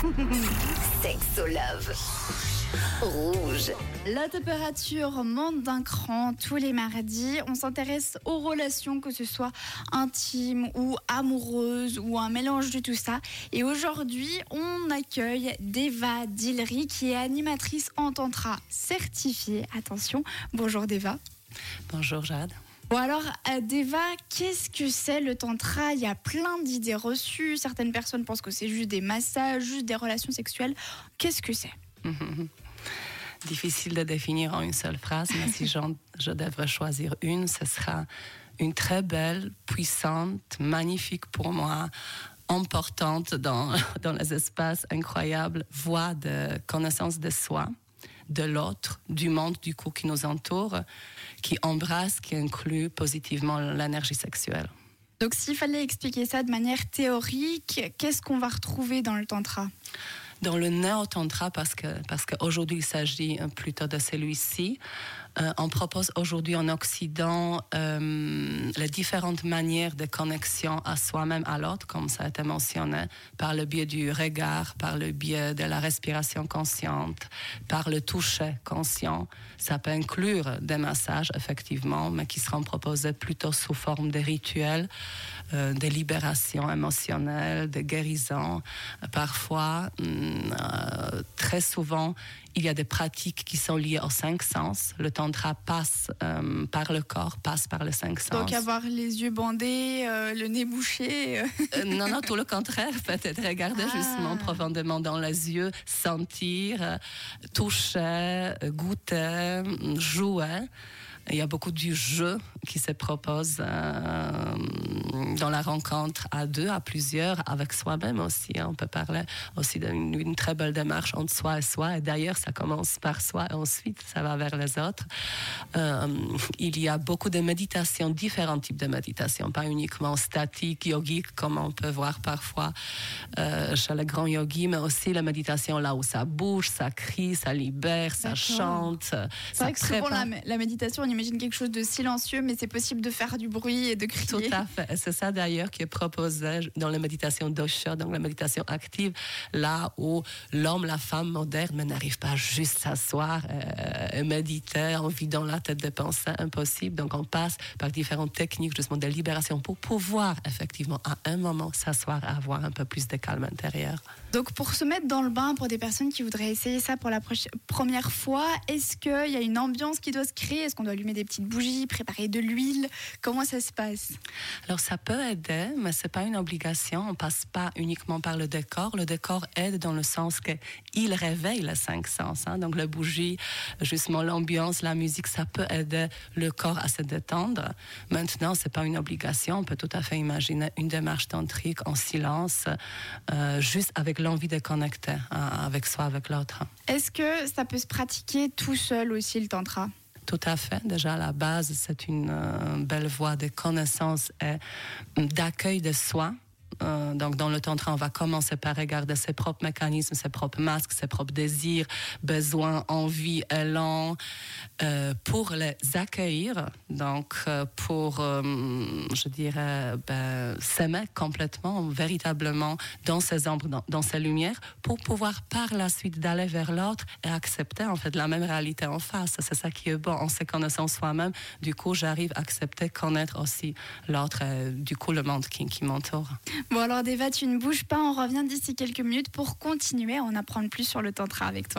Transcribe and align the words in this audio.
Sexo 1.02 1.46
Love. 1.46 1.92
Rouge. 3.02 3.72
La 4.06 4.28
température 4.28 5.24
monte 5.24 5.62
d'un 5.62 5.82
cran 5.82 6.32
tous 6.32 6.56
les 6.56 6.72
mardis. 6.72 7.38
On 7.48 7.54
s'intéresse 7.54 8.16
aux 8.24 8.38
relations, 8.38 9.00
que 9.00 9.10
ce 9.10 9.24
soit 9.24 9.52
intimes 9.92 10.70
ou 10.74 10.96
amoureuses 11.08 11.98
ou 11.98 12.18
un 12.18 12.30
mélange 12.30 12.70
de 12.70 12.78
tout 12.78 12.94
ça. 12.94 13.20
Et 13.52 13.62
aujourd'hui, 13.62 14.30
on 14.50 14.90
accueille 14.90 15.54
Deva 15.60 16.26
Dillery 16.26 16.86
qui 16.86 17.10
est 17.10 17.16
animatrice 17.16 17.90
en 17.96 18.12
tantra 18.12 18.56
certifiée. 18.70 19.66
Attention, 19.76 20.24
bonjour 20.54 20.86
Deva. 20.86 21.18
Bonjour 21.92 22.24
Jade. 22.24 22.52
Bon 22.90 22.96
alors, 22.96 23.22
euh, 23.48 23.60
Deva, 23.60 24.02
qu'est-ce 24.30 24.68
que 24.68 24.90
c'est 24.90 25.20
le 25.20 25.36
tantra? 25.36 25.92
Il 25.92 26.00
y 26.00 26.06
a 26.06 26.16
plein 26.16 26.60
d'idées 26.60 26.96
reçues. 26.96 27.56
Certaines 27.56 27.92
personnes 27.92 28.24
pensent 28.24 28.42
que 28.42 28.50
c'est 28.50 28.66
juste 28.66 28.88
des 28.88 29.00
massages, 29.00 29.62
juste 29.62 29.84
des 29.84 29.94
relations 29.94 30.32
sexuelles. 30.32 30.74
Qu'est-ce 31.16 31.40
que 31.40 31.52
c'est? 31.52 31.70
Difficile 33.46 33.94
de 33.94 34.02
définir 34.02 34.54
en 34.54 34.62
une 34.62 34.72
seule 34.72 34.98
phrase, 34.98 35.28
mais 35.38 35.52
si 35.52 35.66
je 36.18 36.30
devrais 36.32 36.66
choisir 36.66 37.14
une, 37.22 37.46
ce 37.46 37.64
sera 37.64 38.06
une 38.58 38.74
très 38.74 39.02
belle, 39.02 39.52
puissante, 39.66 40.56
magnifique 40.58 41.26
pour 41.26 41.52
moi, 41.52 41.90
importante 42.48 43.36
dans, 43.36 43.70
dans 44.02 44.14
les 44.14 44.34
espaces 44.34 44.84
incroyables, 44.90 45.64
voie 45.70 46.14
de 46.14 46.58
connaissance 46.66 47.20
de 47.20 47.30
soi, 47.30 47.68
de 48.30 48.44
l'autre, 48.44 49.00
du 49.08 49.28
monde 49.28 49.56
du 49.60 49.74
coup 49.74 49.90
qui 49.90 50.06
nous 50.06 50.24
entoure, 50.24 50.80
qui 51.42 51.58
embrasse, 51.62 52.20
qui 52.20 52.36
inclut 52.36 52.88
positivement 52.88 53.58
l'énergie 53.60 54.14
sexuelle. 54.14 54.68
Donc 55.20 55.34
s'il 55.34 55.54
fallait 55.54 55.82
expliquer 55.82 56.24
ça 56.24 56.42
de 56.42 56.50
manière 56.50 56.88
théorique, 56.88 57.92
qu'est-ce 57.98 58.22
qu'on 58.22 58.38
va 58.38 58.48
retrouver 58.48 59.02
dans 59.02 59.16
le 59.16 59.26
tantra? 59.26 59.68
Dans 60.40 60.56
le 60.56 60.68
néo-tantra, 60.68 61.50
parce 61.50 61.74
que 61.74 61.88
parce 62.08 62.24
qu'aujourd'hui 62.24 62.78
il 62.78 62.84
s'agit 62.84 63.38
plutôt 63.54 63.86
de 63.86 63.98
celui-ci, 63.98 64.78
euh, 65.38 65.52
on 65.58 65.68
propose 65.68 66.10
aujourd'hui 66.16 66.56
en 66.56 66.68
Occident 66.68 67.60
euh, 67.74 68.70
les 68.76 68.88
différentes 68.88 69.44
manières 69.44 69.94
de 69.94 70.06
connexion 70.06 70.78
à 70.84 70.96
soi-même, 70.96 71.44
à 71.46 71.56
l'autre, 71.58 71.86
comme 71.86 72.08
ça 72.08 72.24
a 72.24 72.28
été 72.28 72.42
mentionné, 72.42 73.04
par 73.38 73.54
le 73.54 73.64
biais 73.64 73.86
du 73.86 74.10
regard, 74.10 74.74
par 74.74 74.96
le 74.98 75.12
biais 75.12 75.54
de 75.54 75.64
la 75.64 75.78
respiration 75.78 76.46
consciente, 76.46 77.28
par 77.68 77.88
le 77.88 78.00
toucher 78.00 78.56
conscient. 78.64 79.28
Ça 79.56 79.78
peut 79.78 79.90
inclure 79.90 80.58
des 80.60 80.78
massages, 80.78 81.30
effectivement, 81.36 82.10
mais 82.10 82.26
qui 82.26 82.40
seront 82.40 82.62
proposés 82.62 83.12
plutôt 83.12 83.52
sous 83.52 83.74
forme 83.74 84.10
de 84.10 84.18
rituels, 84.18 84.88
euh, 85.54 85.72
de 85.74 85.86
libération 85.86 86.70
émotionnelle, 86.70 87.70
de 87.70 87.80
guérison. 87.80 88.62
Parfois, 89.12 89.90
hum, 90.00 90.54
très 91.36 91.60
souvent, 91.60 92.14
il 92.56 92.64
y 92.64 92.68
a 92.68 92.74
des 92.74 92.84
pratiques 92.84 93.44
qui 93.44 93.56
sont 93.56 93.76
liées 93.76 94.00
aux 94.02 94.10
cinq 94.10 94.42
sens. 94.42 94.94
Tantra 95.20 95.54
passe 95.54 96.10
euh, 96.22 96.64
par 96.66 96.92
le 96.92 97.02
corps, 97.02 97.36
passe 97.42 97.68
par 97.68 97.84
les 97.84 97.92
cinq 97.92 98.20
sens. 98.20 98.30
Donc 98.30 98.52
avoir 98.54 98.80
les 98.80 99.20
yeux 99.22 99.28
bandés, 99.30 100.06
euh, 100.08 100.32
le 100.34 100.46
nez 100.48 100.64
bouché. 100.64 101.40
euh. 101.40 101.84
Non, 101.84 102.08
non, 102.08 102.20
tout 102.22 102.36
le 102.36 102.44
contraire. 102.44 102.94
Peut-être 103.06 103.42
regarder 103.46 103.84
Ah. 103.86 103.96
justement 103.96 104.36
profondément 104.38 104.98
dans 104.98 105.18
les 105.18 105.50
yeux, 105.50 105.70
sentir, 105.84 106.98
toucher, 107.52 108.54
goûter, 108.64 109.62
jouer. 109.96 110.60
Il 111.30 111.36
y 111.36 111.40
a 111.40 111.46
beaucoup 111.46 111.70
du 111.70 111.94
jeu 111.94 112.38
qui 112.66 112.78
se 112.78 112.92
propose 112.92 113.56
euh, 113.60 114.54
dans 115.38 115.48
la 115.48 115.62
rencontre 115.62 116.26
à 116.30 116.46
deux, 116.46 116.68
à 116.68 116.80
plusieurs, 116.80 117.42
avec 117.48 117.72
soi-même 117.72 118.18
aussi. 118.20 118.52
hein. 118.58 118.66
On 118.70 118.74
peut 118.74 118.86
parler 118.86 119.22
aussi 119.56 119.78
d'une 119.78 120.34
très 120.34 120.54
belle 120.54 120.72
démarche 120.72 121.14
entre 121.14 121.32
soi 121.32 121.58
et 121.58 121.62
soi. 121.62 121.96
Et 121.98 122.00
d'ailleurs, 122.00 122.36
ça 122.36 122.52
commence 122.52 122.98
par 123.00 123.20
soi 123.20 123.46
et 123.50 123.54
ensuite 123.54 124.02
ça 124.12 124.22
va 124.22 124.36
vers 124.36 124.56
les 124.56 124.78
autres. 124.78 125.04
Euh, 125.76 126.08
il 126.58 126.78
y 126.78 126.88
a 126.88 126.98
beaucoup 126.98 127.30
de 127.30 127.40
méditations, 127.40 128.10
différents 128.10 128.58
types 128.58 128.76
de 128.76 128.86
méditations, 128.88 129.50
pas 129.52 129.66
uniquement 129.66 130.16
statiques, 130.16 130.86
yogiques, 130.86 131.32
comme 131.34 131.58
on 131.58 131.70
peut 131.70 131.90
voir 131.90 132.20
parfois 132.20 132.72
euh, 133.38 133.76
chez 133.76 133.94
les 133.94 134.04
grands 134.04 134.26
yogis, 134.26 134.66
mais 134.68 134.78
aussi 134.78 135.12
la 135.12 135.22
méditation 135.22 135.78
là 135.78 135.94
où 135.94 136.02
ça 136.02 136.24
bouge, 136.24 136.68
ça 136.68 136.90
crie, 136.90 137.36
ça 137.36 137.54
libère, 137.54 138.14
ça 138.14 138.34
chante. 138.34 139.14
C'est 139.52 139.62
vrai 139.62 139.72
que 139.72 139.78
souvent 139.80 140.08
la, 140.08 140.24
la 140.44 140.58
méditation, 140.58 141.02
on 141.04 141.19
imagine 141.20 141.38
quelque 141.38 141.54
chose 141.54 141.70
de 141.70 141.82
silencieux, 141.82 142.40
mais 142.40 142.56
c'est 142.58 142.66
possible 142.66 143.02
de 143.02 143.10
faire 143.10 143.36
du 143.36 143.48
bruit 143.48 143.88
et 143.88 143.96
de 143.96 144.06
crier. 144.06 144.26
Tout 144.26 144.54
à 144.54 144.64
fait. 144.64 144.90
Et 144.90 144.96
C'est 144.96 145.12
ça 145.12 145.32
d'ailleurs 145.32 145.70
qui 145.70 145.82
est 145.82 145.86
proposé 145.86 146.60
dans 146.76 146.88
la 146.88 146.98
méditation 146.98 147.50
dosha, 147.50 147.94
donc 147.94 148.12
la 148.12 148.18
méditation 148.18 148.64
active, 148.66 149.12
là 149.52 149.92
où 149.98 150.22
l'homme, 150.52 150.86
la 150.86 150.96
femme 150.98 151.28
moderne 151.28 151.74
mais 151.74 151.84
n'arrive 151.84 152.18
pas 152.18 152.36
juste 152.36 152.78
s'asseoir 152.78 153.42
euh, 153.50 154.18
et 154.18 154.22
méditer 154.22 154.96
en 154.96 155.08
vidant 155.08 155.44
la 155.44 155.60
tête 155.60 155.82
de 155.82 155.90
pensée, 155.90 156.32
impossible. 156.38 156.96
Donc 156.96 157.12
on 157.14 157.24
passe 157.24 157.56
par 157.78 157.90
différentes 157.90 158.32
techniques 158.32 158.74
justement 158.74 158.98
de 158.98 159.06
libération 159.06 159.60
pour 159.60 159.76
pouvoir 159.76 160.36
effectivement 160.46 161.00
à 161.04 161.16
un 161.26 161.36
moment 161.36 161.70
s'asseoir 161.74 162.24
et 162.24 162.28
avoir 162.28 162.64
un 162.64 162.70
peu 162.70 162.84
plus 162.84 163.06
de 163.08 163.16
calme 163.16 163.44
intérieur. 163.44 164.02
Donc 164.32 164.52
pour 164.52 164.74
se 164.74 164.84
mettre 164.84 165.06
dans 165.06 165.22
le 165.22 165.30
bain, 165.30 165.54
pour 165.54 165.68
des 165.68 165.78
personnes 165.78 166.10
qui 166.10 166.22
voudraient 166.22 166.50
essayer 166.50 166.80
ça 166.80 166.96
pour 166.96 167.10
la 167.10 167.20
première 167.66 168.12
fois, 168.12 168.46
est-ce 168.68 168.96
qu'il 168.96 169.32
y 169.32 169.36
a 169.36 169.40
une 169.40 169.58
ambiance 169.58 170.00
qui 170.00 170.12
doit 170.12 170.24
se 170.24 170.32
créer? 170.32 170.62
Est-ce 170.62 170.74
qu'on 170.76 170.84
doit 170.84 170.94
allumer 171.00 171.14
des 171.14 171.24
petites 171.24 171.46
bougies, 171.46 171.86
préparer 171.86 172.28
de 172.28 172.38
l'huile 172.40 172.86
Comment 173.22 173.44
ça 173.44 173.60
se 173.60 173.72
passe? 173.72 174.12
Alors 174.66 174.80
ça 174.80 174.98
peut 174.98 175.22
aider, 175.30 175.68
mais 175.78 175.92
c'est 175.92 176.08
pas 176.12 176.24
une 176.24 176.36
obligation. 176.36 177.06
On 177.08 177.14
passe 177.14 177.46
pas 177.50 177.70
uniquement 177.76 178.20
par 178.20 178.36
le 178.36 178.46
décor. 178.46 178.94
Le 178.96 179.06
décor 179.06 179.46
aide 179.56 179.78
dans 179.78 179.94
le 179.94 180.02
sens 180.02 180.40
que 180.40 180.52
il 180.92 181.14
réveille 181.14 181.62
les 181.62 181.74
cinq 181.74 182.06
sens. 182.06 182.44
hein. 182.46 182.58
Donc 182.58 182.76
la 182.76 182.86
bougie, 182.86 183.38
justement 183.80 184.22
l'ambiance, 184.22 184.82
la 184.82 184.94
musique, 184.94 185.26
ça 185.26 185.46
peut 185.46 185.66
aider 185.70 186.08
le 186.34 186.50
corps 186.50 186.78
à 186.78 186.88
se 186.88 187.00
détendre. 187.02 187.72
Maintenant, 188.10 188.54
c'est 188.54 188.72
pas 188.72 188.84
une 188.84 188.98
obligation. 188.98 189.58
On 189.58 189.64
peut 189.64 189.76
tout 189.76 189.88
à 189.92 190.02
fait 190.02 190.18
imaginer 190.18 190.70
une 190.76 190.88
démarche 190.88 191.28
tantrique 191.28 191.86
en 191.88 191.94
silence, 191.94 192.64
euh, 193.32 193.60
juste 193.60 193.92
avec 193.94 194.18
l'envie 194.18 194.48
de 194.48 194.58
connecter 194.58 195.16
hein, 195.30 195.50
avec 195.64 195.86
soi, 195.86 196.04
avec 196.04 196.28
l'autre. 196.28 196.64
Est-ce 196.88 197.10
que 197.10 197.46
ça 197.54 197.64
peut 197.64 197.78
se 197.78 197.86
pratiquer 197.86 198.50
tout 198.50 198.76
seul 198.76 199.12
aussi 199.12 199.40
le 199.40 199.48
tantra? 199.48 199.88
Tout 200.26 200.40
à 200.44 200.56
fait. 200.56 200.80
Déjà, 200.86 201.14
à 201.14 201.16
la 201.16 201.32
base, 201.32 201.72
c'est 201.74 202.06
une 202.06 202.28
euh, 202.30 202.84
belle 202.84 203.06
voie 203.06 203.36
de 203.36 203.48
connaissance 203.48 204.32
et 204.40 204.56
d'accueil 205.16 205.80
de 205.80 205.92
soi. 205.92 206.34
Euh, 206.82 207.14
donc, 207.14 207.36
dans 207.36 207.48
le 207.48 207.60
tantra, 207.60 207.92
on 207.92 207.96
va 207.96 208.10
commencer 208.10 208.56
par 208.56 208.76
regarder 208.76 209.16
ses 209.16 209.32
propres 209.32 209.64
mécanismes, 209.64 210.14
ses 210.14 210.28
propres 210.28 210.60
masques, 210.60 210.92
ses 210.92 211.06
propres 211.06 211.32
désirs, 211.32 211.86
besoins, 212.22 212.84
envies, 212.88 213.42
élans, 213.50 214.16
euh, 214.82 215.14
pour 215.24 215.52
les 215.52 215.76
accueillir. 215.94 216.66
Donc, 216.88 217.34
euh, 217.46 217.64
pour, 217.76 218.20
je 218.20 219.28
dirais, 219.28 219.94
ben, 220.06 220.56
s'aimer 220.60 221.04
complètement, 221.14 221.82
véritablement 221.88 222.76
dans 223.04 223.20
ses 223.20 223.48
ombres, 223.48 223.82
dans, 223.88 224.02
ses 224.02 224.18
lumières, 224.18 224.60
pour 224.82 224.98
pouvoir 224.98 225.42
par 225.42 225.74
la 225.74 225.88
suite 225.88 226.18
d'aller 226.18 226.46
vers 226.46 226.72
l'autre 226.72 227.04
et 227.24 227.28
accepter 227.28 227.84
en 227.84 227.96
fait 227.96 228.16
la 228.16 228.28
même 228.28 228.42
réalité 228.42 228.86
en 228.86 228.98
face. 228.98 229.36
C'est 229.38 229.54
ça 229.54 229.70
qui 229.70 229.90
est 229.90 229.96
bon 229.96 230.12
en 230.12 230.28
se 230.28 230.44
connaissant 230.44 230.88
soi-même. 230.88 231.32
Du 231.60 231.74
coup, 231.74 231.94
j'arrive 231.94 232.32
à 232.34 232.40
accepter, 232.40 232.88
connaître 232.88 233.40
aussi 233.40 233.74
l'autre, 234.08 234.42
du 234.72 234.96
coup, 234.96 235.12
le 235.12 235.22
monde 235.22 235.46
qui 235.46 235.84
m'entoure. 235.84 236.28
Bon 236.68 236.80
alors 236.80 237.02
Deva, 237.02 237.30
tu 237.30 237.46
ne 237.46 237.58
bouges 237.58 237.84
pas, 237.84 237.98
on 237.98 238.12
revient 238.12 238.44
d'ici 238.46 238.74
quelques 238.74 239.00
minutes 239.00 239.30
pour 239.30 239.58
continuer 239.58 240.18
à 240.18 240.22
en 240.22 240.34
apprendre 240.34 240.68
plus 240.68 240.86
sur 240.86 241.00
le 241.00 241.12
tantra 241.12 241.46
avec 241.46 241.68
toi. 241.68 241.78